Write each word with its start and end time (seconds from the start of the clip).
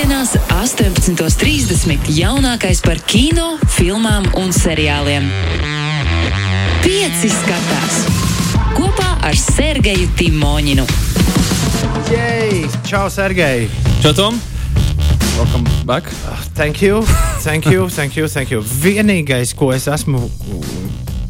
Svētdienās, 0.00 0.30
18.30. 0.56 2.06
jaunākais 2.16 2.78
par 2.80 2.96
kino, 3.04 3.58
filmām 3.68 4.24
un 4.40 4.48
seriāliem. 4.48 5.26
Pieci 6.80 7.28
skatās 7.28 7.98
kopā 8.78 9.10
ar 9.28 9.36
Sergeju 9.36 10.08
Timoņinu. 10.16 10.86
Yay! 12.14 12.64
Čau, 12.88 13.10
Sergei! 13.12 13.68
Čau, 14.00 14.16
Tom! 14.16 14.40
Welcome 15.36 15.68
back! 15.84 16.08
Thank 16.56 16.80
you, 16.80 17.04
thank 17.44 17.68
you, 17.68 17.90
thank 17.92 18.16
you, 18.16 18.24
thank 18.24 18.56
you. 18.56 18.64
Vienīgais, 18.64 19.52
ko 19.52 19.68
es 19.76 19.84
esmu 19.84 20.30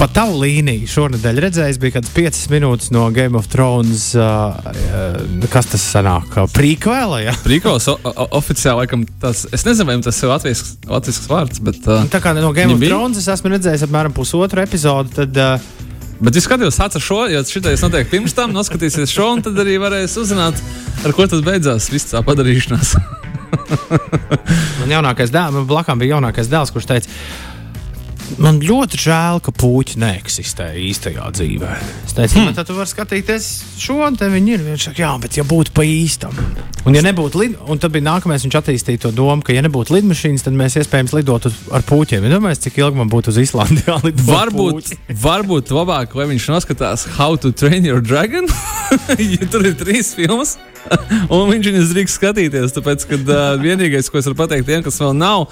pa 0.00 0.06
tavu 0.08 0.38
līniju 0.40 0.88
šonadēļ 0.88 1.38
redzējis, 1.44 1.78
bija 1.80 1.98
kāds 1.98 2.12
5 2.14 2.38
minūtes 2.54 2.88
no 2.94 3.02
Game 3.12 3.36
of 3.36 3.50
Thrones. 3.52 4.06
Uh, 4.16 4.56
uh, 4.56 5.48
kas 5.52 5.68
tas 5.68 5.82
sanāk? 5.92 6.38
Prīkvēlā, 6.54 7.18
ja? 7.26 7.34
Prīkos 7.44 7.90
o, 7.92 7.98
o, 8.08 8.26
oficiāli, 8.38 8.86
laikam, 8.86 9.04
tas, 9.20 9.42
es 9.52 9.66
nezinu, 9.68 9.90
vai 9.90 9.98
tas 10.04 10.22
ir 10.24 10.32
latviešu 10.32 11.26
vārds, 11.28 11.60
bet. 11.66 11.82
Uh, 11.84 12.06
Tā 12.08 12.22
kā 12.24 12.32
no 12.38 12.54
Game 12.56 12.72
of 12.72 12.80
bija? 12.80 12.94
Thrones 12.94 13.20
es 13.20 13.28
esmu 13.28 13.52
redzējis 13.52 13.84
apmēram 13.90 14.16
pusotru 14.16 14.64
epizodu, 14.64 15.12
tad. 15.20 15.36
Uh, 15.36 15.76
Bet 16.20 16.36
es 16.36 16.44
skatījos, 16.44 16.76
ar 16.84 17.00
šo, 17.00 17.22
jo 17.32 17.40
šitais 17.48 17.80
notiek 17.80 18.08
pirms 18.10 18.34
tam, 18.36 18.50
noskatīsies 18.52 19.08
šo, 19.08 19.30
un 19.38 19.44
tad 19.44 19.56
arī 19.62 19.78
varēs 19.80 20.18
uzzināt, 20.20 20.58
ar 21.00 21.14
ko 21.16 21.24
tas 21.24 21.40
beidzās, 21.44 21.88
viss 21.88 22.12
tā 22.12 22.20
padarīšanās. 22.24 22.92
Man 24.80 24.92
jaunākais 24.92 25.32
dēls, 25.32 25.54
man 25.56 25.64
blakām 25.70 26.00
bija 26.00 26.18
jaunākais 26.18 26.50
dēls, 26.52 26.72
kurš 26.74 26.90
teica, 26.90 27.16
man 28.38 28.60
ļoti 28.62 28.98
žēl, 29.00 29.40
ka 29.44 29.52
puķi 29.56 29.98
neeksistē 30.00 30.70
īstajā 30.78 31.26
dzīvē. 31.36 31.70
Es 32.06 32.14
teicu, 32.16 32.38
hmm. 32.38 32.54
tad 32.56 32.68
tu 32.68 32.76
vari 32.76 32.90
skatīties 32.90 33.48
šo, 33.80 33.98
un 34.06 34.18
te 34.20 34.28
viņi 34.30 34.54
ir. 34.56 34.64
Viņš 34.66 34.86
saka, 34.90 35.02
jā, 35.02 35.10
bet 35.22 35.38
ja 35.40 35.44
būtu 35.48 35.74
pa 35.76 35.84
īstam. 35.86 36.36
Un, 36.86 36.96
ja 36.96 37.02
nebūtu 37.04 37.40
lid, 37.42 37.58
un 37.68 37.80
tad 37.80 37.92
bija 37.94 38.06
nākamais, 38.06 38.44
viņš 38.46 38.58
attīstīja 38.60 39.02
to 39.04 39.12
domu, 39.16 39.44
ka, 39.44 39.54
ja 39.56 39.64
nebūtu 39.66 39.96
lidmašīnas, 39.96 40.46
tad 40.46 40.56
mēs 40.56 40.78
iespējams 40.80 41.16
lidotu 41.18 41.52
ar 41.74 41.84
puķiem. 41.88 42.24
Ja 42.24 42.36
domāju, 42.36 42.62
cik 42.66 42.80
ilgi 42.80 43.02
man 43.02 43.12
būtu 43.12 43.34
uz 43.34 43.40
Islandi 43.42 43.84
jālido? 43.88 44.24
Varbūt, 44.30 44.94
varbūt 45.26 45.74
labāk, 45.76 46.16
lai 46.16 46.30
viņš 46.32 46.50
noskatās 46.54 47.08
How 47.18 47.36
to 47.40 47.52
Train 47.52 47.88
Your 47.88 48.04
Dragon, 48.04 48.48
tur 49.52 49.66
ir 49.66 49.76
trīs 49.80 50.14
filmas. 50.16 50.56
Un 51.34 51.50
viņš 51.50 51.70
viņus 51.70 51.92
drīkst 51.94 52.18
skatīties, 52.18 52.74
tāpēc, 52.76 53.06
ka 53.10 53.18
uh, 53.20 53.40
vienīgais, 53.60 54.10
ko 54.10 54.20
es 54.20 54.28
varu 54.28 54.38
pateikt 54.38 54.68
tiem, 54.70 54.84
kas 54.86 55.00
vēl 55.02 55.14
nav 55.18 55.48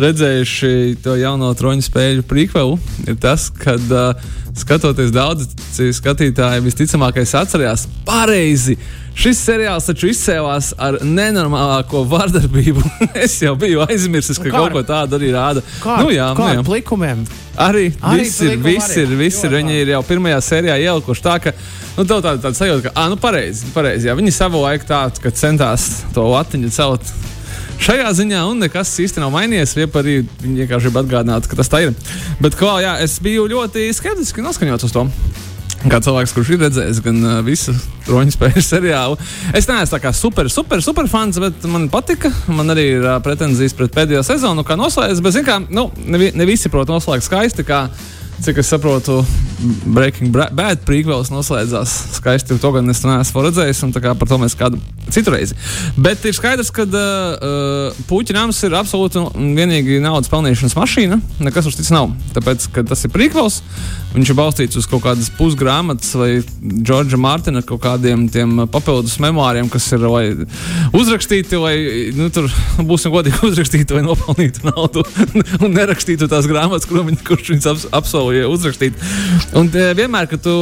redzējuši 0.00 0.72
to 1.04 1.16
jauno 1.20 1.50
troņu 1.58 1.84
spēļu 1.84 2.26
prikvelu, 2.30 2.78
ir 3.10 3.18
tas, 3.20 3.50
ka 3.60 3.76
uh, 3.76 4.30
skatoties 4.60 5.12
daudz 5.14 5.48
skatītāji 5.96 6.64
visticamākais 6.64 7.32
atcerās 7.40 7.86
pareizi. 8.06 8.76
Šis 9.20 9.40
seriāls 9.42 9.88
taču 9.88 10.08
izcēlās 10.12 10.70
ar 10.80 11.00
nenormālāko 11.04 12.04
vardarbību. 12.08 12.84
es 13.24 13.34
jau 13.42 13.56
biju 13.58 13.82
aizmirsis, 13.88 14.38
ka 14.38 14.48
kā 14.48 14.54
kaut 14.54 14.76
ko 14.76 14.84
tādu 14.86 15.18
arī 15.18 15.32
rāda. 15.34 15.64
Kā, 15.82 15.98
nu, 16.04 16.12
jā, 16.14 16.30
kā 16.38 16.46
nu, 16.46 16.60
jā. 16.60 16.66
plikumiem? 16.68 17.24
Arī, 17.60 17.90
Arī 18.06 18.22
viss 18.22 18.40
ir, 18.46 18.54
viss 18.64 18.96
ir, 18.96 19.16
viss 19.18 19.44
ir. 19.44 19.56
Viņi 19.58 19.80
ir 19.82 19.92
jau 19.96 20.04
pirmajā 20.06 20.38
sērijā 20.46 20.78
ielikuši 20.86 21.26
tā, 21.26 21.36
ka 21.42 21.52
nu, 21.98 22.04
tev 22.04 22.22
tāda, 22.22 22.38
tāda 22.38 22.54
sajūta, 22.56 22.86
ka, 22.86 22.94
ah, 22.94 23.10
nu, 23.12 23.18
pareizi, 23.20 23.68
pareizi. 23.74 24.08
Jā, 24.08 24.16
viņi 24.16 24.32
savu 24.36 24.62
laiku 24.62 24.88
tādu, 24.88 25.24
ka 25.26 25.34
centās 25.42 25.90
to 26.14 26.24
latiņu 26.30 26.72
celt. 26.78 27.12
Šajā 27.80 28.10
ziņā 28.12 28.40
un 28.44 28.58
nekas 28.60 28.90
īsti 29.00 29.22
nav 29.22 29.32
mainījies. 29.32 29.72
Vai 29.78 30.02
arī 30.02 30.16
viņi 30.42 30.64
vienkārši 30.64 30.90
grib 30.90 30.98
atgādināt, 31.00 31.46
ka 31.48 31.56
tas 31.56 31.70
tā 31.72 31.80
ir. 31.86 31.94
Bet, 32.42 32.58
kā 32.58 32.74
jā, 32.84 32.98
es 33.00 33.16
biju 33.24 33.46
ļoti 33.48 33.86
skeptiski 33.96 34.44
noskaņots 34.44 34.84
uz 34.88 34.92
to. 34.96 35.06
Kā 35.88 35.96
cilvēks, 36.04 36.34
kurš 36.36 36.50
ir 36.52 36.60
redzējis 36.60 36.98
gan 37.00 37.22
uh, 37.24 37.38
visu 37.40 37.72
roņu 38.04 38.34
spēļu 38.34 38.62
seriālu. 38.66 39.16
Es 39.56 39.64
neesmu 39.64 39.94
tā 39.94 40.00
kā 40.02 40.12
super, 40.12 40.50
super, 40.52 40.82
super 40.84 41.08
fans, 41.08 41.38
bet 41.40 41.64
man 41.72 41.88
patika. 41.92 42.28
Man 42.52 42.68
arī 42.74 42.84
ir 42.98 43.06
uh, 43.06 43.16
pretenzijas 43.24 43.72
pret 43.78 43.94
pēdējo 43.96 44.20
sezonu, 44.28 44.66
kā 44.66 44.76
noslēdzas. 44.76 45.24
Bet, 45.24 45.38
zin 45.38 45.46
kā, 45.48 45.56
nu, 45.72 45.88
ne, 46.04 46.34
ne 46.36 46.48
visi 46.48 46.68
prot 46.68 46.92
noslēgt 46.92 47.24
skaisti. 47.24 47.64
Kā, 47.64 47.86
Cik 48.40 48.56
es 48.56 48.70
saprotu, 48.72 49.18
Breaking 49.84 50.32
Bad 50.32 50.80
prequels 50.88 51.28
noslēdzās 51.28 51.92
skaisti. 52.16 52.56
To 52.62 52.70
gan 52.72 52.88
es 52.88 53.02
neesmu 53.04 53.42
redzējis, 53.44 53.82
un 53.84 53.92
par 53.92 54.28
to 54.30 54.38
mēs 54.40 54.56
kādu 54.56 54.80
citu 55.12 55.34
reizi. 55.34 55.56
Bet 56.00 56.24
ir 56.24 56.32
skaidrs, 56.36 56.70
ka 56.72 56.86
uh, 56.88 57.98
Puķinājums 58.08 58.62
ir 58.64 58.76
absolūti 58.78 59.20
un 59.20 59.52
vienīgi 59.58 59.98
naudas 60.00 60.30
pelnīšanas 60.32 60.76
mašīna. 60.78 61.18
Nekas 61.44 61.68
uz 61.68 61.76
cits 61.76 61.92
nav. 61.92 62.14
Tāpēc, 62.32 62.70
ka 62.72 62.84
tas 62.88 63.04
ir 63.04 63.12
prequels, 63.12 63.60
viņš 64.14 64.32
ir 64.32 64.38
balstīts 64.38 64.80
uz 64.80 64.88
kaut 64.88 65.04
kādas 65.04 65.28
pusgrāmatas 65.36 66.14
vai 66.16 66.30
Džordža 66.40 67.20
Mārtiņa 67.20 67.64
kaut 67.68 67.82
kādiem 67.84 68.24
tiem 68.32 68.64
papildus 68.72 69.18
memoāriem, 69.20 69.68
kas 69.72 69.90
ir 69.92 70.06
vai 70.08 70.24
uzrakstīti, 70.96 71.60
vai 71.60 71.74
nu, 72.16 72.30
tur 72.32 72.48
būsim 72.88 73.12
godīgi 73.12 73.44
uzrakstīti, 73.50 73.98
vai 73.98 74.06
nopelnītu 74.08 74.64
naudu 74.70 75.04
un 75.64 75.76
nerakstītu 75.76 76.30
tās 76.30 76.48
grāmatas, 76.48 76.88
kurš 76.88 77.54
viņas 77.54 77.70
ap, 77.74 78.08
apsolīja 78.30 78.48
uzrakstīt. 78.50 78.98
Un 79.58 79.68
e, 79.74 79.90
vienmēr, 79.98 80.28
kad 80.30 80.42
tu 80.44 80.54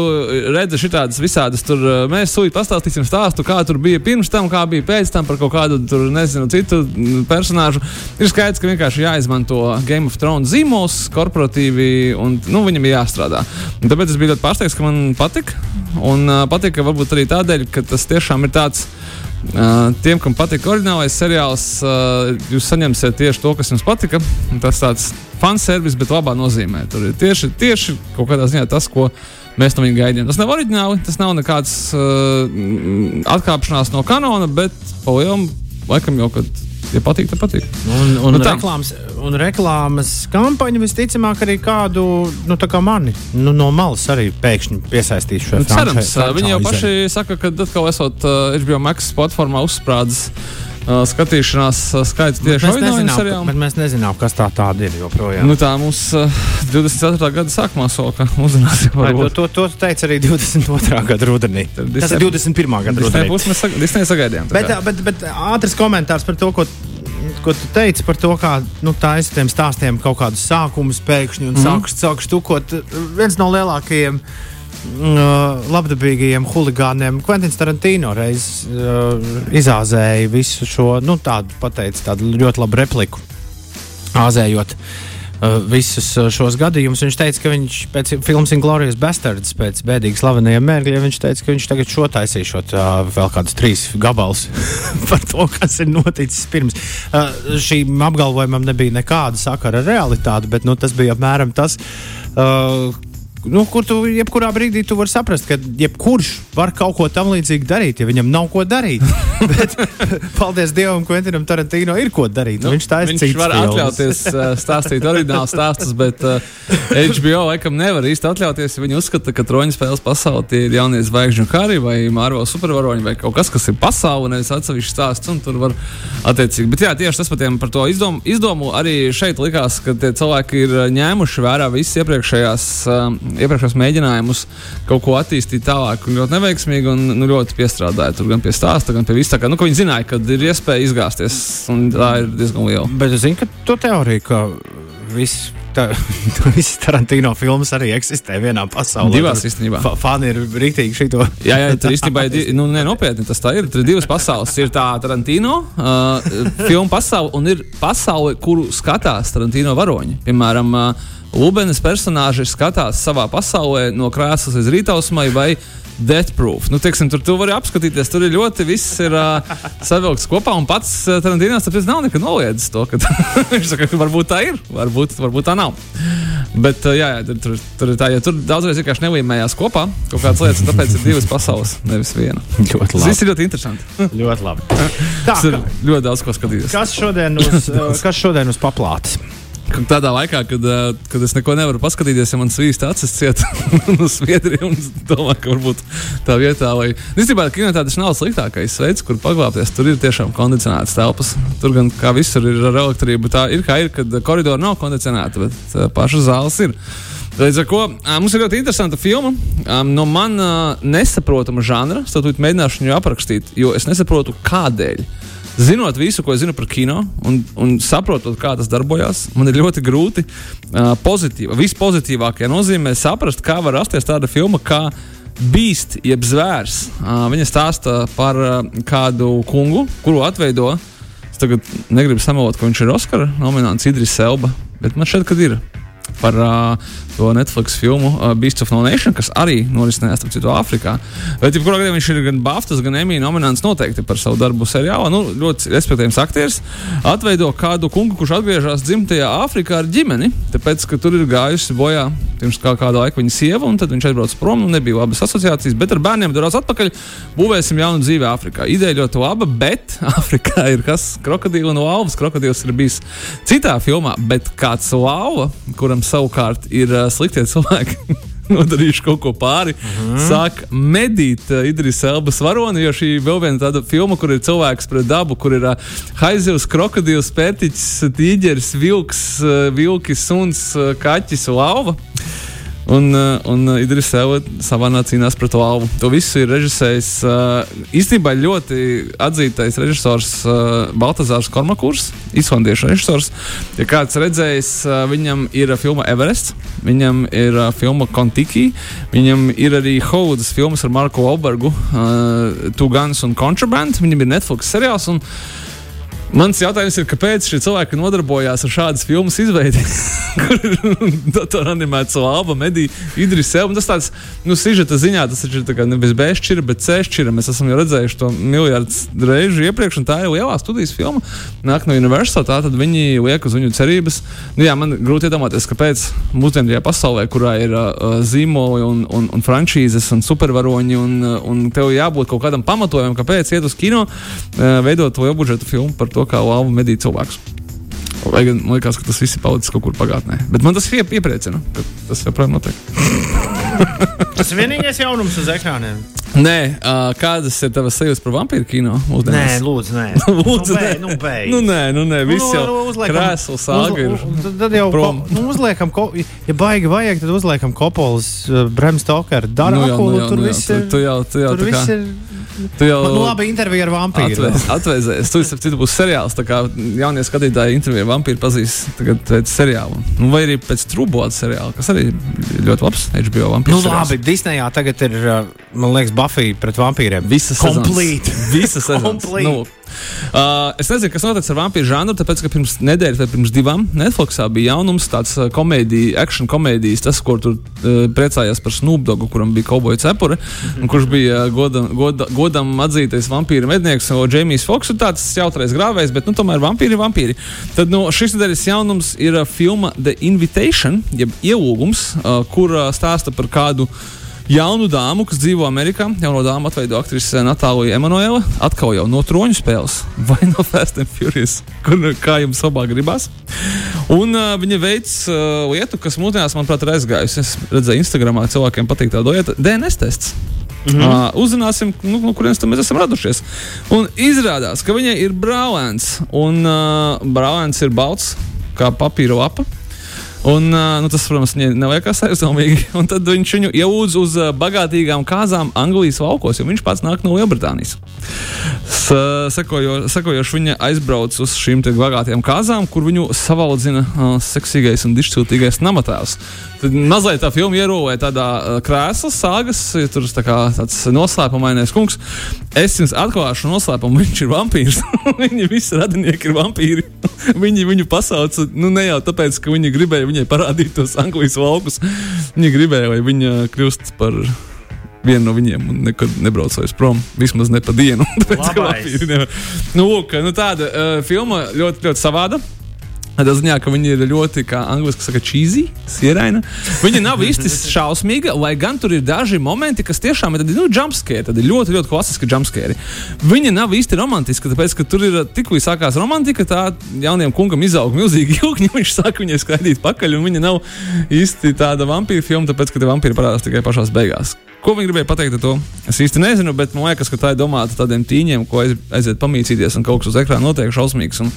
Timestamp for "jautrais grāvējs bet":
395.39-396.29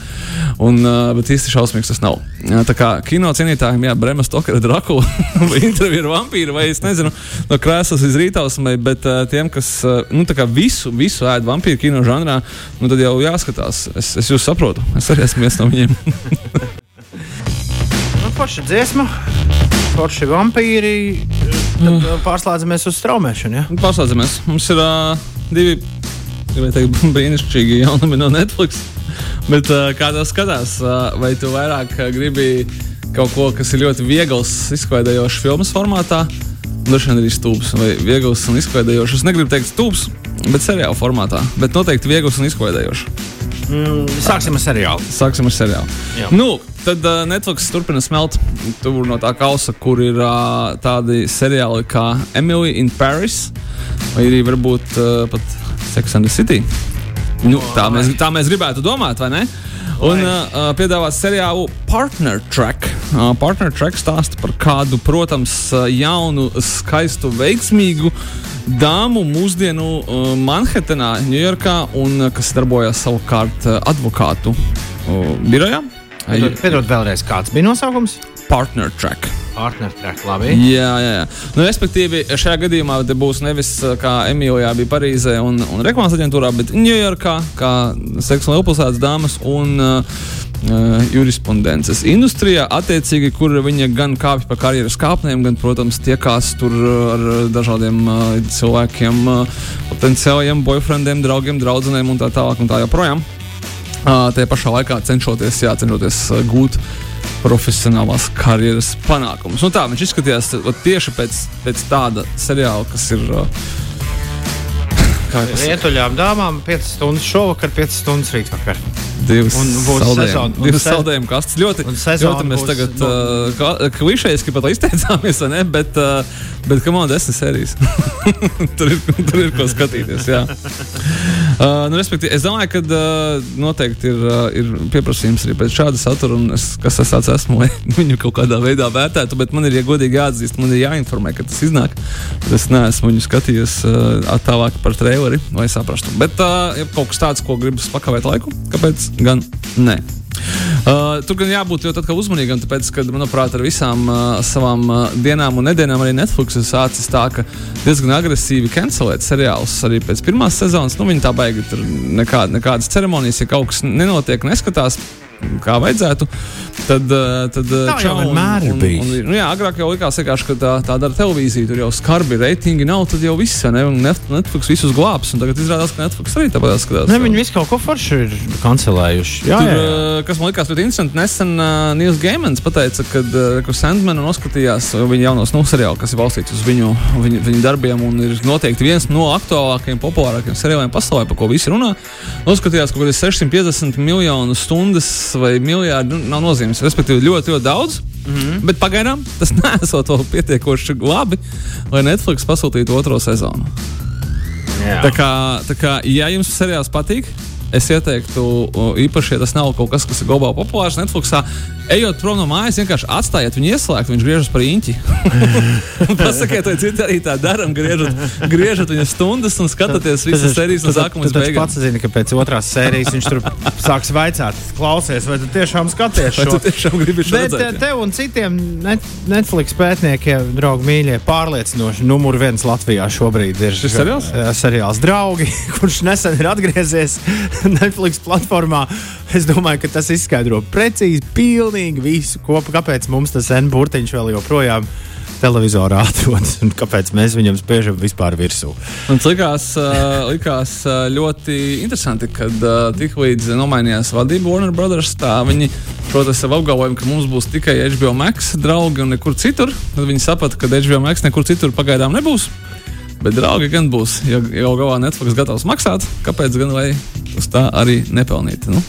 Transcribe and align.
un, 0.58 0.80
uh, 0.82 1.12
bet 1.20 1.30
īsti 1.36 1.54
šausmīgs 1.54 1.71
tas 1.88 2.02
nav. 2.04 2.20
Tā 2.68 2.76
kā 2.78 2.90
kino 3.08 3.32
cienītājiem, 3.38 3.86
jā, 3.88 3.96
Brema 4.00 4.26
Stokera 4.28 4.60
Drakula 4.64 5.06
vai 5.52 5.62
intervija 5.68 6.04
ar 6.04 6.10
vampīru, 6.12 6.56
vai 6.58 6.68
es 6.72 6.84
nezinu, 6.84 7.14
no 7.50 7.60
krēslas 7.62 8.04
līdz 8.06 8.20
rītausmai, 8.22 8.76
bet 8.82 9.08
uh, 9.08 9.24
tiem, 9.32 9.50
kas 9.54 9.70
uh, 9.88 10.02
nu, 10.12 10.26
visu, 10.52 10.92
visu 10.92 11.30
ēd 11.32 11.48
vampīru 11.48 11.80
kino 11.82 12.04
žanrā, 12.08 12.42
nu, 12.82 12.92
tad 12.92 13.00
jau 13.00 13.16
jāskatās. 13.24 13.88
Es, 13.96 14.14
es 14.20 14.32
jūs 14.34 14.44
saprotu, 14.44 14.84
es 15.00 15.10
arī 15.14 15.26
esmu 15.28 15.46
viens 15.46 15.60
no 15.62 15.70
viņiem. 15.72 15.96
nu, 18.22 18.36
Paša 18.38 18.68
dziesma, 18.68 19.08
forši 19.96 20.30
vampīri 20.32 20.96
Tad 21.82 21.90
mm. 21.90 22.22
pārslēdzamies 22.22 22.84
uz 22.92 22.98
straumēšanu. 23.00 23.58
Ja? 23.58 23.64
Pārslēdzamies. 23.82 24.36
Mums 24.46 24.68
ir 24.70 24.82
uh, 24.82 25.30
divi 25.50 25.80
teikt, 26.54 27.00
brīnišķīgi 27.16 27.82
jaunumi 27.82 28.20
no 28.22 28.30
Netflix. 28.34 28.84
Bet 29.50 29.72
uh, 29.74 29.90
kā 29.98 30.12
tas 30.16 30.32
skatās, 30.34 30.78
uh, 30.84 31.12
vai 31.22 31.34
tu 31.40 31.52
vairāk 31.54 31.94
uh, 31.98 32.08
gribi 32.14 32.66
kaut 33.16 33.34
ko, 33.36 33.50
kas 33.56 33.74
ir 33.76 33.84
ļoti 33.86 34.08
viegls, 34.08 34.54
izklaidējošs 34.78 35.42
filmas 35.44 35.74
formātā? 35.76 36.24
Vien 36.88 37.14
arī 37.18 37.30
stūps 37.32 37.76
vai 37.78 37.94
viegls 38.02 38.48
un 38.52 38.58
izklaidējošs. 38.60 39.22
Es 39.22 39.28
negribu 39.28 39.52
teikt 39.52 39.70
stūps, 39.70 40.08
bet 40.48 40.64
seriāla 40.64 40.98
formātā. 40.98 41.44
Bet 41.62 41.78
noteikti 41.78 42.10
viegls 42.12 42.40
un 42.42 42.50
izklaidējošs. 42.50 43.06
Mm, 43.72 44.08
sāksim 44.20 44.58
ar 44.58 44.64
seriālu. 44.64 45.12
Sāksim 45.14 45.48
ar 45.48 45.56
seriālu. 45.56 46.00
Jā. 46.20 46.32
Nu, 46.36 46.56
Tad 46.82 47.06
uh, 47.06 47.28
Netflix 47.30 47.68
turpina 47.70 48.02
smelt 48.02 48.40
tur 48.82 49.06
no 49.06 49.20
tā 49.22 49.36
kausa, 49.38 49.70
kur 49.78 50.00
ir 50.02 50.18
uh, 50.18 50.74
tādi 50.82 51.28
seriāli 51.30 51.86
kā 51.86 52.16
Emily 52.34 52.74
in 52.82 52.90
Paris, 52.98 53.52
vai 54.16 54.26
arī 54.32 54.40
varbūt 54.48 54.98
uh, 54.98 55.28
pat 55.30 55.60
Sex 55.92 56.18
and 56.18 56.26
the 56.26 56.34
City. 56.34 56.64
Nu, 57.42 57.60
tā, 57.74 57.88
mēs, 57.94 58.12
tā 58.20 58.30
mēs 58.34 58.50
gribētu 58.52 58.84
domāt, 58.86 59.22
vai 59.22 59.32
ne? 59.34 59.42
Un 60.02 60.22
uh, 60.26 60.72
piedāvā 60.78 61.12
seriālu 61.14 61.68
Partner 61.90 62.42
Track. 62.54 62.88
Uh, 63.14 63.32
Partner 63.38 63.74
Track 63.74 64.00
stāsta 64.02 64.38
par 64.42 64.54
kādu, 64.62 64.98
protams, 65.02 65.54
jaunu, 65.94 66.48
skaistu, 66.62 67.30
veiksmīgu 67.38 68.10
dāmu 68.82 69.26
mūsdienu 69.30 69.90
uh, 70.02 70.32
Manhetenā, 70.38 71.16
Ņujorkā, 71.28 71.78
un 72.02 72.30
kas 72.34 72.54
darbojas 72.58 73.06
savukārt 73.06 73.70
advokātu 73.82 74.56
uh, 74.56 75.32
birojā. 75.50 75.84
Piedod 76.62 76.90
vēlreiz, 76.90 77.26
kāds 77.26 77.54
bija 77.54 77.70
nosaukums? 77.70 78.20
Partner 78.50 78.94
track. 78.98 79.30
Partner 79.62 79.92
track, 79.94 80.24
labi. 80.26 80.56
Jā, 80.72 80.90
jā, 80.98 81.10
jā. 81.20 81.26
Nu, 81.54 81.62
respektīvi, 81.68 82.24
šajā 82.34 82.64
gadījumā 82.64 82.96
būs 83.14 83.44
nevis 83.46 83.70
kā 84.02 84.14
Emilijā 84.32 84.72
bija 84.80 84.90
Parīzē 84.90 85.36
un, 85.44 85.60
un 85.62 85.84
reklāmas 85.86 86.16
aģentūrā, 86.18 86.50
bet 86.58 86.72
Ņujorkā, 86.74 87.36
kā 87.60 87.74
seksuāli 88.26 88.66
pilsētas 88.66 88.98
dāmas 89.02 89.36
un 89.46 89.76
uh, 89.78 90.24
jurisprudences 91.14 92.02
industrijā, 92.10 92.66
attiecīgi, 92.74 93.30
kur 93.38 93.54
viņa 93.68 93.92
gan 93.94 94.16
kāpj 94.18 94.48
pa 94.50 94.58
karjeras 94.64 94.98
kāpnēm, 95.02 95.46
gan, 95.46 95.60
protams, 95.62 96.02
tiekās 96.02 96.56
tur 96.58 96.74
ar 97.18 97.28
dažādiem 97.54 98.02
uh, 98.08 98.24
cilvēkiem, 98.58 99.22
uh, 99.30 99.62
potenciāliem 99.92 100.66
boyfriendiem, 100.66 101.22
draugiem, 101.22 101.62
draudzenēm 101.62 102.10
un 102.16 102.24
tā 102.24 102.32
tālāk 102.34 102.66
un 102.66 102.74
tā 102.74 102.82
joprojām. 102.88 103.22
Tajā 104.02 104.48
pašā 104.50 104.74
laikā 104.74 104.98
cenšoties, 105.06 105.62
jā, 105.68 105.76
cenšoties 105.78 106.20
gūt 106.50 106.78
profesionālās 107.44 108.30
karjeras 108.38 108.96
panākumus. 109.06 109.62
Nu, 109.62 109.70
tā 109.74 109.86
viņš 109.92 110.08
izskatījās 110.08 110.52
tieši 110.82 111.14
pēc, 111.18 111.46
pēc 111.66 111.86
tāda 111.90 112.26
seriāla, 112.40 112.86
kas 112.90 113.08
ir. 113.14 113.30
Rietuļām 115.32 116.18
dāmām 116.18 116.58
5 116.66 116.90
stundas 116.98 117.24
šovakar, 117.24 117.72
5 117.78 117.94
stundas 118.02 118.34
rītvakar. 118.36 118.82
Divas 119.22 119.56
saldējumu, 119.56 120.66
divas 120.66 120.84
saldējumu 120.84 121.30
kastes. 121.30 121.56
Ļoti, 121.62 121.86
ļoti 122.26 122.48
mēs 122.50 122.66
tagad 122.68 122.98
no... 123.00 123.12
uh, 123.54 123.86
klišejiski 123.96 124.54
pat 124.56 124.68
izteicāmies, 124.74 125.40
ne? 125.54 125.62
bet, 125.78 125.96
uh, 126.02 126.26
bet 126.68 126.90
on 126.90 127.08
desmit 127.12 127.38
sērijas? 127.38 127.78
tur, 128.80 128.92
ir, 128.92 129.22
tur 129.30 129.44
ir 129.46 129.54
ko 129.56 129.70
skatīties. 129.72 130.28
Uh, 131.62 131.86
nu, 131.94 132.00
es 132.02 132.42
domāju, 132.42 132.70
ka 132.74 132.80
uh, 132.82 133.50
noteikti 133.62 134.10
ir, 134.10 134.22
uh, 134.26 134.46
ir 134.58 134.70
pieprasījums 134.90 135.44
arī 135.46 135.54
pēc 135.60 135.76
šāda 135.76 136.00
satura, 136.02 136.34
un 136.34 136.56
es, 136.56 136.72
kas 136.82 136.98
es 137.04 137.12
tāds 137.14 137.30
esmu, 137.30 137.60
lai 137.62 137.68
viņu 137.98 138.18
kaut 138.24 138.40
kādā 138.40 138.58
veidā 138.64 138.88
vērtētu, 138.90 139.38
bet 139.38 139.54
man 139.54 139.70
ir 139.70 139.78
ja 139.78 139.84
godīgi 139.86 140.18
jāatzīst, 140.18 140.58
man 140.58 140.74
ir 140.74 140.88
jāinformē, 140.88 141.36
ka 141.38 141.46
tas 141.46 141.60
iznāk. 141.68 141.94
Es 142.50 142.66
neesmu 142.74 143.12
viņu 143.12 143.26
skatījies 143.28 143.76
uh, 143.86 144.32
tālāk 144.48 144.80
par 144.82 144.98
traileri, 144.98 145.38
lai 145.54 145.68
saprastu. 145.70 146.16
Bet, 146.22 146.34
uh, 146.42 146.74
ja 146.82 146.90
kaut 146.96 147.14
kas 147.14 147.22
tāds, 147.22 147.46
ko 147.46 147.60
gribas 147.62 147.92
pakavēt 147.94 148.26
laiku, 148.26 148.56
kāpēc 148.74 149.12
gan 149.22 149.46
ne? 149.78 150.00
Uh, 150.82 151.20
tur 151.28 151.38
gan 151.38 151.52
jābūt 151.52 151.86
ļoti 151.86 152.16
uzmanīgam, 152.16 152.60
tāpēc, 152.64 152.88
ka, 152.96 153.04
manuprāt, 153.14 153.54
ar 153.58 153.64
visām 153.66 154.08
uh, 154.10 154.20
savām 154.46 154.86
uh, 154.90 155.02
dienām 155.22 155.60
un 155.60 155.68
nedēļām 155.70 156.04
arī 156.06 156.16
Netflix 156.18 156.58
ir 156.58 156.66
sācis 156.66 157.10
tā, 157.12 157.28
ka 157.34 157.46
diezgan 157.84 158.16
agresīvi 158.16 158.72
cancelēt 158.72 159.26
seriālus 159.26 159.76
arī 159.88 160.02
pēc 160.04 160.24
pirmās 160.26 160.58
sezonas. 160.64 160.98
Nu, 161.00 161.10
viņi 161.10 161.26
tā 161.26 161.34
baigi 161.36 161.66
tur 161.70 161.84
nekād, 162.22 162.56
nekādas 162.56 162.90
ceremonijas, 162.94 163.44
ja 163.44 163.50
kaut 163.52 163.70
kas 163.74 163.84
nenotiek, 163.86 164.48
neskatās 164.48 164.98
kā 165.64 165.78
vajadzētu. 165.82 166.28
Tad, 166.88 167.12
eh, 167.12 167.48
tad 167.54 167.72
eh, 167.72 167.90
tā 167.90 167.96
jau 168.04 168.14
vienmēr 168.18 168.66
ir 168.68 168.78
bijis. 168.80 169.04
Un, 169.04 169.12
un, 169.14 169.28
nu, 169.30 169.36
jā, 169.38 169.48
agrāk 169.54 169.78
jau 169.80 169.90
likās, 169.92 170.18
ka 170.18 170.56
tā, 170.58 170.72
tā 170.86 170.98
dara 171.02 171.16
televīzija, 171.16 171.70
tur 171.70 171.82
jau 171.84 171.90
skarbi 171.94 172.40
reitingi 172.42 172.88
nav, 172.88 173.06
tad 173.12 173.24
jau 173.26 173.36
viss, 173.40 173.64
ne, 173.72 173.84
un 173.88 174.00
Netflix 174.02 174.70
visus 174.72 174.94
glābs. 174.96 175.34
Tagad 175.42 175.62
izrādās, 175.62 175.94
ka 175.96 176.06
Netflix 176.08 176.36
arī 176.40 176.52
tāpat 176.54 176.82
skatās. 176.82 177.12
Ne, 177.12 177.20
viņi 177.22 177.42
visu 177.42 177.56
kaut 177.56 177.70
ko 177.70 177.80
forši 177.82 178.20
ir 178.26 178.36
kancelējuši. 178.64 179.44
Jā, 179.50 179.60
tur, 179.60 179.70
jā, 179.70 179.78
jā. 179.78 179.92
Eh, 179.92 180.24
kas 180.28 180.42
man 180.42 180.52
likās 180.52 180.72
ļoti 180.72 180.86
interesanti, 180.88 181.18
nesen 181.20 181.54
uh, 181.58 181.92
Nils 182.00 182.20
Geimans 182.22 182.64
pateica, 182.64 183.06
ka 183.12 183.24
uh, 183.24 183.72
Sandmanu 183.82 184.26
noskatījās 184.26 184.92
viņa 184.98 185.30
jaunos 185.30 185.54
nu, 185.56 185.64
seriālu, 185.68 186.00
kas 186.02 186.16
ir 186.16 186.22
balstīts 186.22 186.56
uz 186.56 186.66
viņu, 186.66 186.92
viņu, 187.24 187.44
viņu 187.48 187.64
darbiem, 187.64 188.04
un 188.06 188.26
ir 188.26 188.36
noteikti 188.48 188.86
viens 188.86 189.08
no 189.12 189.30
aktuālākajiem, 189.36 190.02
populārākajiem 190.02 190.58
seriāliem 190.58 190.92
pasaulē, 190.94 191.26
par 191.30 191.40
ko 191.40 191.50
visi 191.52 191.72
runā. 191.72 191.94
Noskatījās 192.48 192.94
kaut 192.94 193.06
kādas 193.06 193.22
650 193.24 194.02
miljonu 194.02 194.58
stundas 194.58 195.10
vai 195.40 195.56
miljardi, 195.64 196.16
nu, 196.16 196.30
nav 196.32 196.44
nozīmes. 196.44 196.82
Respektīvi, 196.86 197.24
ļoti, 197.26 197.54
ļoti 197.54 197.66
daudz. 197.66 198.02
Mm 198.22 198.36
-hmm. 198.36 198.60
Bet 198.70 198.80
pagaidām 198.80 199.24
tas 199.40 199.54
nesot 199.60 200.10
vēl 200.10 200.26
pietiekoši 200.32 200.98
labi, 201.00 201.40
lai 201.92 202.04
Netflix 202.04 202.46
pasūtītu 202.46 202.98
otro 202.98 203.20
sezonu. 203.20 203.66
Jā. 204.82 205.02
Tā 205.06 205.12
kā, 205.14 205.32
tā 205.68 205.78
kā, 205.78 206.00
ja 206.10 206.30
jums 206.34 206.50
seriāls 206.50 206.90
patīk, 206.90 207.28
es 207.72 207.90
ieteiktu, 207.90 208.44
īpaši, 209.06 209.36
ja 209.36 209.40
tas 209.40 209.54
nav 209.56 209.74
kaut 209.78 209.92
kas, 209.94 210.06
kas 210.06 210.22
ir 210.22 210.28
globāli 210.28 210.58
populārs 210.58 210.98
Netflixā, 211.00 211.44
ejot 211.92 212.20
prom 212.22 212.38
no 212.40 212.46
mājas, 212.50 212.78
vienkārši 212.82 213.08
atstājiet 213.12 213.58
viņu 213.58 213.72
ieslēgt, 213.76 214.10
viņš 214.12 214.24
griežas 214.26 214.50
par 214.54 214.64
īņķi. 214.66 214.96
Pasakiet, 216.22 216.66
vai 216.66 216.76
citi 216.80 217.04
arī 217.04 217.18
tā 217.24 217.36
dara, 217.42 217.66
griežat, 217.76 218.16
griežat 218.52 218.92
viņa 218.94 219.06
stundas 219.10 219.58
un 219.62 219.70
skatāties 219.72 220.26
visas 220.28 220.56
sērijas 220.58 220.86
no 220.88 220.94
sākuma 220.96 221.26
līdz 221.28 221.36
beigām. 221.38 221.60
Pats 221.66 221.80
zini, 221.82 222.02
ka 222.02 222.10
pēc 222.14 222.34
otrās 222.38 222.70
sērijas 222.74 223.12
viņš 223.16 223.30
tur 223.32 223.42
sāks 223.84 224.12
vaicāt, 224.16 224.58
klausies, 224.78 225.28
vai 225.30 225.38
tu 225.42 225.50
tiešām 225.54 225.92
skaties 225.94 226.36
šo? 226.38 226.42
Vai 226.42 226.48
tu 226.56 226.62
tiešām 226.70 226.98
gribi 227.02 227.26
šo 227.28 227.36
Bet 227.38 227.48
redzēt? 227.50 227.76
eh, 227.76 227.80
tev 227.86 228.02
un 228.04 228.14
citiem 228.16 228.58
net, 228.86 229.06
Netflix 229.32 229.76
pētniekiem, 229.78 230.52
draugi 230.58 230.88
mīļie, 230.88 231.20
pārliecinoši 231.28 232.08
numur 232.08 232.38
viens 232.42 232.66
Latvijā 232.68 233.08
šobrīd 233.12 233.62
ir 233.68 233.78
Šis 233.78 233.98
seriāls? 234.00 234.32
eh, 234.34 234.52
seriāls 234.58 235.02
Draugi, 235.04 235.48
kurš 235.78 236.02
nesen 236.08 236.40
ir 236.40 236.50
atgriezies 236.52 237.20
Netflix 237.80 238.22
platformā. 238.24 238.86
Es 239.32 239.46
domāju, 239.48 239.86
ka 239.86 239.90
tas 239.94 240.10
izskaidro 240.12 240.58
precīzi, 240.74 241.22
pilnīgi 241.32 242.02
visu, 242.04 242.42
ko, 242.44 242.58
kāpēc 242.60 243.06
mums 243.12 243.32
tas 243.32 243.48
N 243.56 243.70
burtiņš 243.72 244.12
vēl 244.18 244.34
joprojām 244.34 244.88
televizorā 245.40 246.02
atrodas 246.04 246.58
un 246.66 246.74
kāpēc 246.76 247.14
mēs 247.16 247.38
viņam 247.40 247.56
spiežam 247.62 247.96
vispār 248.02 248.36
virsū. 248.36 248.74
Man 249.08 249.22
likās, 249.24 249.70
uh, 249.80 250.28
likās 250.28 250.74
uh, 250.84 251.06
ļoti 251.16 251.56
interesanti, 251.86 252.28
kad 252.36 252.60
uh, 252.60 252.90
tiklīdz 252.98 253.54
nomainījās 253.56 254.12
vadība 254.18 254.52
Warner 254.52 254.76
Brothers. 254.76 255.16
Tā 255.16 255.38
viņi, 255.48 255.72
protams, 256.12 256.44
sev 256.44 256.58
apgalvoja, 256.60 256.92
ka 257.00 257.08
mums 257.08 257.30
būs 257.32 257.48
tikai 257.56 257.78
HBO 257.96 258.12
Max 258.18 258.52
draugi 258.60 259.06
un 259.06 259.16
nekur 259.16 259.40
citur. 259.40 259.72
Tad 259.96 260.12
viņi 260.12 260.28
saprata, 260.28 260.60
ka 260.60 260.68
HBO 260.76 261.00
Max 261.08 261.24
nekur 261.24 261.48
citur 261.48 261.72
pagaidām 261.78 262.20
nebūs. 262.20 262.50
Bet 263.22 263.36
draugi 263.38 263.70
gan 263.70 263.86
būs, 263.94 264.22
ja 264.26 264.40
jau 264.42 264.72
galvā 264.80 264.96
Netflix 265.02 265.36
gatavs 265.38 265.66
maksāt, 265.70 266.06
kāpēc 266.26 266.56
gan 266.58 266.72
lai 266.74 266.88
uz 267.38 267.48
tā 267.54 267.68
arī 267.78 268.00
nepelnīt? 268.10 268.66
Nu, 268.72 268.82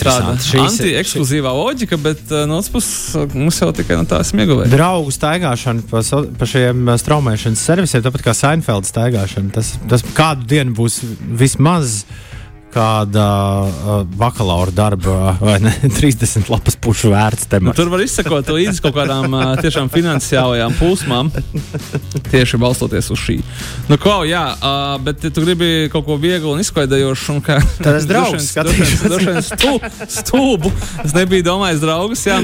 tāda 0.00 0.34
anti-ekskluzīvā 0.60 1.52
loģika, 1.56 1.96
bet 2.02 2.20
uh, 2.28 2.44
no 2.50 2.58
otras 2.60 2.68
puses 2.74 3.32
mums 3.32 3.62
jau 3.62 3.70
tikai 3.76 3.96
no 3.96 4.04
tā 4.08 4.20
esam 4.26 4.42
ieguvēji. 4.44 4.74
Draugu 4.74 5.14
staigāšana 5.16 5.86
pa, 5.88 6.02
so, 6.04 6.20
pa 6.36 6.48
šiem 6.48 6.84
uh, 6.84 6.98
straumēšanas 7.00 7.64
servisiem, 7.70 8.04
tāpat 8.04 8.26
kā 8.26 8.36
Seinfeld 8.36 8.88
staigāšana. 8.90 9.54
Tas, 9.56 9.72
tas 9.88 10.04
kādu 10.12 10.44
dienu 10.52 10.76
būs 10.76 11.00
vismaz 11.40 12.02
kāda 12.72 13.24
uh, 13.68 13.90
bakalaura 14.18 14.72
darba 14.74 15.34
vai 15.46 15.58
ne, 15.62 15.72
30 15.92 16.48
lapas 16.52 16.76
pušu 16.80 17.12
vērts 17.12 17.46
Nu, 17.46 17.50
temats. 17.52 17.76
tur 17.78 17.90
var 17.92 18.02
izsekot 18.04 18.48
līdzi 18.54 18.82
kaut 18.84 18.96
kādām 18.96 19.34
uh, 19.36 19.52
tiešām 19.60 19.90
finansiālajām 19.92 20.74
plūsmām, 20.80 21.30
tieši 22.30 22.60
balstoties 22.62 23.10
uz 23.12 23.20
šī. 23.20 23.38
Nu, 23.90 23.98
ko, 24.00 24.22
jā, 24.28 24.44
uh, 24.56 24.96
bet 25.04 25.24
ja 25.26 25.30
tu 25.34 25.44
gribi 25.44 25.88
kaut 25.92 26.06
ko 26.08 26.16
vieglu 26.22 26.54
un 26.56 26.64
izklaidējošu, 26.64 27.36
un 27.36 27.44
kā 27.44 27.60
skatīšos. 27.60 29.06
Droši 29.06 29.28
vien 29.28 29.42
stū, 29.46 29.76
stūbu. 30.20 30.72
Es 31.04 31.14
nebiju 31.16 31.46
domājis 31.52 31.82
draugus, 31.84 32.26
jā, 32.28 32.40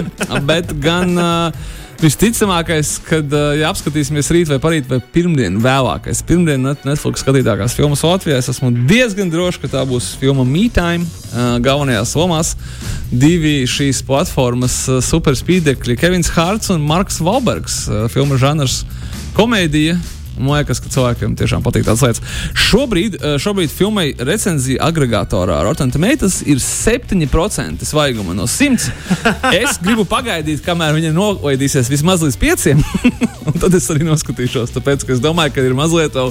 bet 0.49 0.77
gan. 0.85 1.17
Uh, 1.19 1.77
Visticamākais, 1.99 2.93
kad 3.03 3.33
ja 3.59 3.73
apskatīsimies 3.73 4.29
rīt 4.31 4.51
vai 4.53 4.61
parīt 4.63 4.87
vai 4.87 5.01
pirmdien, 5.15 5.57
vēlākais. 5.59 6.21
Pirmdien 6.29 6.63
net, 6.63 6.85
Netflix 6.87 7.25
skatītākās 7.25 7.75
filmas 7.75 8.05
Latvijā. 8.07 8.37
Es 8.39 8.47
esmu 8.53 8.71
diezgan 8.87 9.33
drošs, 9.33 9.59
ka 9.65 9.71
tā 9.73 9.83
būs 9.89 10.13
filma 10.21 10.45
uh, 11.03 11.57
galvenajās 11.65 12.15
lomās. 12.15 12.53
Divi 13.11 13.65
šīs 13.67 14.05
platformas 14.07 14.85
superspīdekļi- 15.09 15.99
Kevins 16.01 16.31
Hārts 16.37 16.71
un 16.71 16.87
Marks 16.87 17.19
Valbergs. 17.19 17.81
Filma 18.15 18.39
žanrs 18.39 18.85
komēdija. 19.35 19.99
Man 20.39 20.55
liekas, 20.55 20.79
ka 20.83 20.91
cilvēkiem 20.93 21.35
tiešām 21.39 21.65
patīk 21.67 21.85
tādas 21.87 22.03
lietas. 22.05 22.23
Šobrīd, 22.69 23.19
eh, 23.19 23.37
šobrīd 23.43 23.73
filmai 23.75 24.07
recenzija 24.15 24.87
agregatorā 24.87 25.59
Rotten 25.67 25.91
Tomatoes 25.91 26.41
ir 26.47 26.61
7% 26.63 27.87
svaiguma 27.89 28.37
no 28.39 28.47
100. 28.47 28.91
Es 29.59 29.79
gribu 29.83 30.07
pagaidīt, 30.09 30.63
kamēr 30.67 30.95
viņa 30.97 31.13
nolaidīsies 31.17 31.91
vismaz 31.91 32.23
līdz 32.23 32.39
5. 32.39 32.67
un 33.51 33.59
tad 33.59 33.75
es 33.75 33.89
arī 33.93 34.07
noskatīšos. 34.07 34.75
Tāpēc 34.77 35.07
es 35.11 35.23
domāju, 35.25 35.57
ka 35.57 35.65
ir 35.67 35.75
mazliet 35.79 36.15
vēl 36.15 36.31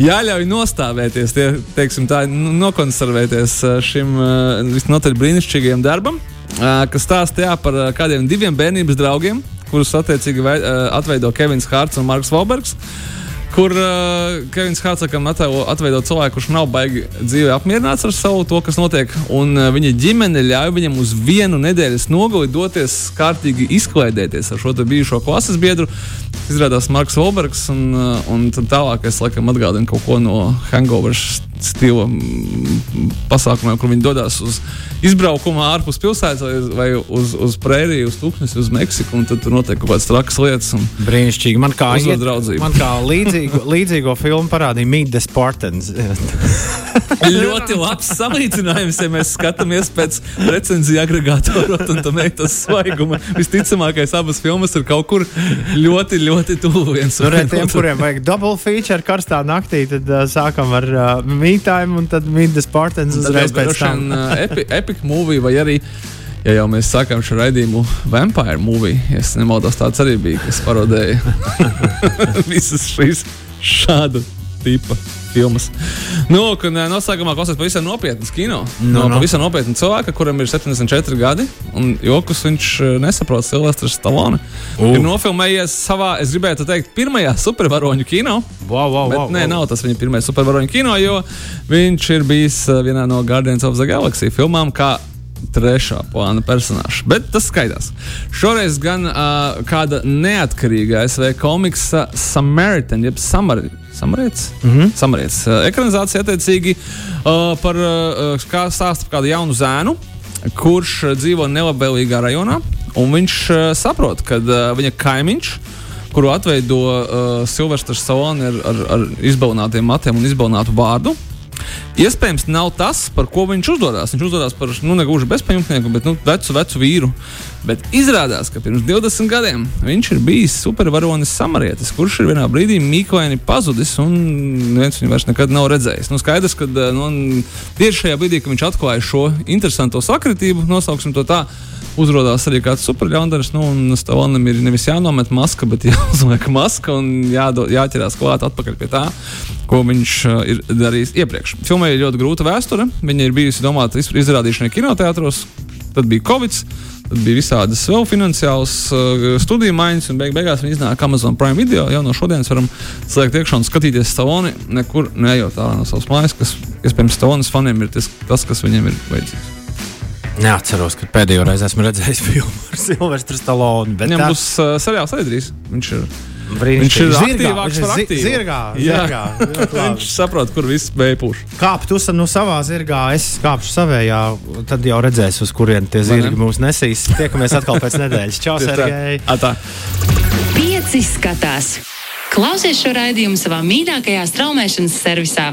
jāļauj 0.00 0.44
nostāvēties, 0.48 1.32
tie, 1.36 1.46
teiksim, 1.76 2.08
tā, 2.10 2.26
nokonservēties 2.28 3.56
eh, 3.64 3.78
šim 3.84 4.12
eh, 4.16 4.74
visnotaļ 4.74 5.16
brīnišķīgajam 5.20 5.86
darbam, 5.86 6.20
kas 6.60 7.04
stāsta 7.06 7.54
par 7.62 7.76
kādiem 7.96 8.24
diviem 8.28 8.56
bērnības 8.58 8.96
draugiem, 8.98 9.38
kurus 9.70 9.94
attiecīgi 9.94 10.42
vei- 10.42 10.58
atveido 10.90 11.30
Kevins 11.32 11.68
Hārts 11.70 12.00
un 12.02 12.08
Marks 12.08 12.32
Valbergs. 12.34 12.74
Kur 13.50 13.72
uh, 13.74 14.46
Kevins 14.54 14.78
Hārtsakam 14.84 15.26
atveido 15.26 15.98
cilvēku, 16.06 16.36
kurš 16.36 16.48
nav 16.54 16.68
baigi 16.70 17.02
dzīvē 17.18 17.50
apmierināts 17.56 18.06
ar 18.06 18.14
savu 18.14 18.44
to, 18.46 18.60
kas 18.62 18.78
notiek, 18.78 19.10
un 19.26 19.58
uh, 19.58 19.72
viņa 19.74 19.90
ģimene 19.98 20.44
ļauj 20.46 20.70
viņam 20.76 21.00
uz 21.02 21.16
vienu 21.26 21.58
nedēļas 21.58 22.06
nogali 22.14 22.50
doties 22.52 22.96
kārtīgi 23.18 23.66
izklaidēties 23.80 24.54
ar 24.54 24.62
šo 24.62 24.74
bijušo 24.80 25.18
klases 25.26 25.58
biedru. 25.60 25.90
Izrādās 26.50 26.88
Marks 26.94 27.18
Volbergs, 27.18 27.66
un, 27.74 27.84
uh, 27.90 28.30
un 28.30 28.48
tālāk 28.54 29.10
es 29.10 29.18
laikam 29.22 29.50
atgādinu 29.50 29.90
kaut 29.90 30.06
ko 30.06 30.22
no 30.22 30.42
Hangover 30.70 31.16
stila 31.66 32.06
pasākumiem, 33.30 33.78
kur 33.80 33.92
viņi 33.92 34.04
dodas 34.04 34.40
uz 34.44 34.60
izbraukumu 35.04 35.62
ārpus 35.64 36.00
pilsētas 36.00 36.42
vai, 36.44 36.54
vai 36.76 36.88
uz, 37.00 37.34
uz 37.34 37.56
prēriju, 37.60 38.10
uz 38.10 38.18
tūkstnesi, 38.20 38.58
uz 38.60 38.70
Meksiku, 38.74 39.16
un 39.20 39.28
tad 39.28 39.42
tur 39.44 39.54
notiek 39.54 39.80
kaut 39.80 39.94
kādas 39.94 40.08
trakas 40.08 40.40
lietas. 40.42 40.72
Un, 40.76 40.84
Brīnišķīgi. 41.06 41.60
Man 41.62 41.76
kā, 41.76 41.94
draudzību. 42.20 42.62
man 42.62 42.76
kā 42.76 42.90
līdzīgo, 43.06 43.64
līdzīgo 43.74 44.16
filmu 44.20 44.50
parādīja 44.52 45.06
the 45.10 45.22
Spartans. 45.22 45.90
Ļoti 47.20 47.76
labs 47.78 48.08
salīdzinājums, 48.18 48.98
ja 49.02 49.10
mēs 49.12 49.32
skatāmies 49.36 49.90
pēc 49.94 50.18
recenziju 50.48 51.00
agregātora 51.02 51.78
un 51.90 52.00
tā 52.04 52.12
meitas 52.14 52.56
svaiguma. 52.64 53.20
Visticamākais 53.36 54.14
abas 54.18 54.40
filmas 54.42 54.74
ir 54.78 54.84
kaut 54.88 55.08
kur 55.10 55.24
ļoti, 55.76 56.20
ļoti 56.24 56.58
tuvu 56.62 56.96
viens 56.96 57.20
ir 57.20 57.28
otrai. 57.28 57.44
tiem, 57.50 57.70
kuriem 57.70 58.00
vajag 58.00 58.22
double 58.26 58.56
feature 58.60 59.04
karstā 59.06 59.42
naktī, 59.46 59.84
tad 59.90 60.08
uh, 60.10 60.24
sākam 60.30 60.74
ar 60.76 60.88
uh, 60.90 61.04
Time 61.58 61.98
un 61.98 62.06
tad 62.06 62.24
the 62.54 62.62
Spartans 62.62 63.16
uzreiz 63.16 63.52
pēc 63.52 63.78
tam. 63.78 64.12
epi, 64.38 64.66
epic 64.68 65.02
movie 65.02 65.40
vai 65.40 65.54
arī. 65.60 65.80
Ja 66.44 66.54
jau 66.56 66.66
mēs 66.72 66.88
sākām 66.88 67.20
šo 67.20 67.36
raidījumu 67.36 67.82
Vampire 68.08 68.56
movie, 68.56 68.96
ja 69.10 69.20
es 69.20 69.34
nemaldos, 69.36 69.76
tāds 69.76 70.00
arī 70.00 70.16
bija, 70.16 70.40
kas 70.46 70.62
parodēja 70.64 71.20
visas 72.52 72.88
šīs 72.94 73.26
šādu 73.60 74.24
tipa 74.64 74.96
filmas. 75.32 75.68
Nu, 76.30 76.42
un 76.54 76.76
uh, 76.78 76.86
noslēgumā 76.92 77.34
klausās 77.38 77.58
pavisam 77.58 77.84
nopietnas 77.86 78.32
kino. 78.34 78.62
Nu, 78.80 78.90
No, 78.90 79.02
nu. 79.04 79.14
no 79.14 79.18
pavisam 79.20 79.40
nopietna 79.42 79.74
cilvēka, 79.78 80.12
kuram 80.16 80.40
ir 80.42 80.50
74 80.50 81.16
gadi, 81.20 81.46
un 81.76 81.92
jokus 82.04 82.42
viņš 82.46 82.70
uh, 82.84 82.94
nesaprot 83.02 83.46
Silvestris 83.46 83.96
Stallone. 83.98 84.40
U. 84.78 84.90
Ir 84.94 85.02
nofilmējies 85.04 85.74
savā, 85.86 86.16
es 86.22 86.34
gribētu 86.34 86.66
teikt, 86.68 86.92
pirmajā 86.96 87.36
supervaroņu 87.40 88.06
kino. 88.08 88.40
Wow, 88.68 88.90
wow, 88.92 89.06
Bet 89.10 89.18
wow, 89.18 89.30
nē, 89.34 89.44
wow. 89.46 89.52
nav 89.56 89.68
tas 89.70 89.84
viņa 89.86 89.98
pirmais 90.00 90.26
supervaroņu 90.28 90.70
kino, 90.70 90.96
jo 91.00 91.20
viņš 91.70 92.10
ir 92.18 92.26
bijis 92.28 92.60
uh, 92.70 92.82
vienā 92.86 93.06
no 93.10 93.22
Guardians 93.26 93.64
of 93.66 93.78
the 93.80 93.88
Galaxy 93.90 94.30
filmām. 94.34 94.74
Trešā 95.50 96.02
plāna 96.12 96.42
personāža. 96.44 97.00
Bet 97.08 97.30
tas 97.32 97.46
skaidrs. 97.48 97.86
Šoreiz 98.36 98.76
gan 98.78 99.06
uh, 99.08 99.62
kāda 99.66 100.02
neatkarīga 100.04 101.00
ASV 101.06 101.30
komiksa 101.40 102.04
Samaritan, 102.12 103.00
jeb 103.08 103.16
Samari, 103.18 103.70
Samarietis. 104.00 104.50
Mm 104.62 104.70
-hmm. 104.70 104.92
Samarietis. 104.96 105.40
Uh, 105.46 105.60
ekranizācija 105.68 106.24
attiecīgi 106.24 106.76
uh, 106.76 107.58
par 107.62 107.76
uh, 107.76 108.46
kā 108.50 108.66
stāsta 108.72 109.04
par 109.06 109.18
kādu 109.18 109.32
jaunu 109.32 109.52
zēnu, 109.52 109.96
kurš 110.56 111.16
dzīvo 111.20 111.48
nelabvēlīgā 111.48 112.20
rajonā, 112.24 112.60
un 112.96 113.12
viņš 113.12 113.36
uh, 113.50 113.76
saprot, 113.76 114.22
ka 114.22 114.40
uh, 114.40 114.72
viņa 114.78 114.96
kaimiņš 114.96 115.58
kuru 116.12 116.28
atveido 116.28 116.76
uh, 116.76 117.48
Silvestris 117.48 118.02
Salons 118.02 118.42
ar, 118.42 118.54
ar, 118.66 118.78
ar 118.94 119.06
izbalnātiem 119.22 119.84
matiem 119.86 120.16
un 120.16 120.26
izbalnātu 120.26 120.74
vārdu. 120.74 121.14
Iespējams, 122.00 122.46
nav 122.48 122.70
tas, 122.78 123.08
par 123.14 123.26
ko 123.30 123.44
viņš 123.50 123.72
uzdodas. 123.74 124.14
Viņš 124.14 124.26
uzdodas 124.28 124.54
par 124.56 124.72
nu, 124.86 124.96
negluži 124.96 125.28
bezpajumtnieku, 125.30 125.92
bet 125.92 126.06
nu, 126.08 126.14
vecu, 126.24 126.54
vecu 126.56 126.80
vīru. 126.80 127.10
Bet 127.66 127.82
izrādās, 127.92 128.48
ka 128.52 128.62
pirms 128.64 128.86
20 128.88 129.28
gadiem 129.28 129.66
viņš 129.84 130.12
ir 130.14 130.20
bijis 130.24 130.54
supervaronis 130.62 131.32
samarietis, 131.36 131.92
kurš 131.96 132.22
ir 132.22 132.30
vienā 132.30 132.46
brīdī 132.48 132.78
mīklaini 132.80 133.36
pazudis 133.44 133.92
un 134.00 134.14
neviens 134.76 135.02
viņu 135.02 135.12
vairs 135.12 135.28
nekad 135.28 135.52
nav 135.52 135.68
redzējis. 135.74 136.08
Nu, 136.12 136.20
skaidrs, 136.22 136.56
ka 136.56 136.68
nu, 136.96 137.10
tieši 137.76 138.06
šajā 138.06 138.20
brīdī, 138.22 138.40
kad 138.40 138.54
viņš 138.54 138.66
atklāja 138.70 139.04
šo 139.04 139.26
interesanto 139.44 140.00
sakritību, 140.04 140.64
nosauksim 140.70 141.12
to 141.16 141.26
tā, 141.28 141.44
uzrādās 142.00 142.44
arī 142.50 142.60
kāds 142.64 142.84
superļaundaris. 142.86 143.52
Nu, 143.56 143.64
un 143.72 143.96
Stavanam 143.98 144.44
ir 144.50 144.60
nevis 144.62 144.86
jānomet 144.88 145.32
maska, 145.34 145.66
bet 145.70 145.86
jāuzliek 145.90 146.46
maska 146.52 146.94
un 146.98 147.10
jādo, 147.32 147.66
jāķerās 147.70 148.18
klāt 148.20 148.44
atpakaļ 148.46 148.76
pie 148.80 148.90
tā, 148.92 149.06
ko 149.70 149.82
viņš 149.86 150.14
uh, 150.30 150.38
ir 150.50 150.62
darījis 150.70 151.16
iepriekš. 151.18 151.56
Filmai 151.66 151.94
ir 151.94 152.04
ļoti 152.04 152.20
grūta 152.22 152.46
vēsture. 152.46 152.86
Viņa 153.02 153.26
ir 153.26 153.34
bijusi 153.36 153.64
domāta 153.66 153.98
iz- 154.02 154.12
izrādīšanai 154.14 154.70
kinoteātros. 154.74 155.44
Tad 155.90 156.06
bija 156.06 156.22
Covid, 156.22 156.54
tad 157.10 157.18
bija 157.26 157.40
visādas 157.40 157.80
vēl 157.90 158.04
finansiālas 158.06 158.74
uh, 158.94 159.24
studiju 159.42 159.74
maiņas, 159.74 160.10
un 160.12 160.20
beig 160.22 160.34
beigās 160.36 160.62
viņi 160.62 160.76
iznāca 160.76 161.08
Amazon 161.08 161.34
Prime 161.38 161.58
video. 161.58 161.88
Jau 161.90 162.02
no 162.06 162.14
šodienas 162.14 162.50
varam 162.52 162.68
slēgt 163.10 163.40
iekšā 163.40 163.58
un 163.58 163.66
skatīties 163.66 164.12
Staloni, 164.14 164.54
nekur 164.70 165.10
neejot 165.18 165.58
ārā 165.58 165.80
no 165.82 165.88
savas 165.90 166.06
mājas, 166.10 166.36
kas 166.38 166.54
iespējams 166.86 167.18
Stalonas 167.18 167.50
faniem 167.50 167.82
ir 167.82 167.90
tas, 167.98 168.06
tas 168.30 168.46
kas 168.46 168.62
viņiem 168.62 168.86
ir 168.92 169.00
vajadzīgs. 169.10 169.56
Neatceros, 170.40 170.96
kad 170.96 171.10
pēdējo 171.12 171.44
reizi 171.48 171.66
esmu 171.66 171.84
redzējis 171.84 172.20
filmu 172.24 172.50
ar 172.72 172.80
Silvestru 172.80 173.38
Stalonu. 173.38 173.96
Viņam 174.00 174.26
būs 174.30 174.44
uh, 174.62 174.74
seriāls 174.80 175.12
arī 175.16 175.26
drīz. 175.28 175.50
Viņš 175.70 175.90
ir. 175.96 176.04
Viņš 176.50 176.96
ir 176.98 177.10
Zirgā, 177.14 177.26
aktīvāks 177.30 177.76
par 177.78 177.92
aktīvu. 177.94 178.22
Zirgā, 178.24 178.56
Jā. 178.82 178.96
zirgā. 179.04 179.20
Ļoti 179.38 179.76
labi. 179.76 179.82
Viņš 180.00 180.06
saprot, 180.10 180.50
kur 180.56 180.66
viss 180.66 180.90
beipuši. 180.98 181.44
Kāpt 181.60 181.92
uz 181.94 182.08
no 182.16 182.26
savā 182.30 182.56
zirgā, 182.66 183.04
es 183.14 183.28
kāpšu 183.42 183.70
savējā, 183.76 184.18
tad 184.70 184.88
jau 184.88 184.98
redzēs, 185.06 185.38
uz 185.46 185.52
kurien 185.54 185.86
tie 185.86 186.02
zirgi 186.06 186.34
mūs 186.40 186.58
nesīs. 186.62 187.06
Tiekamies 187.14 187.54
atkal 187.60 187.78
pēc 187.82 188.00
nedēļas. 188.02 188.42
Čau, 188.42 188.58
Sergei! 188.64 189.20
Pieci 190.56 191.04
skatās. 191.06 191.76
Klausies 192.34 192.82
šo 192.82 192.94
raidījumu 192.94 193.38
savā 193.38 193.62
mīļākajā 193.66 194.26
straumēšanas 194.30 194.98
servisā. 195.04 195.52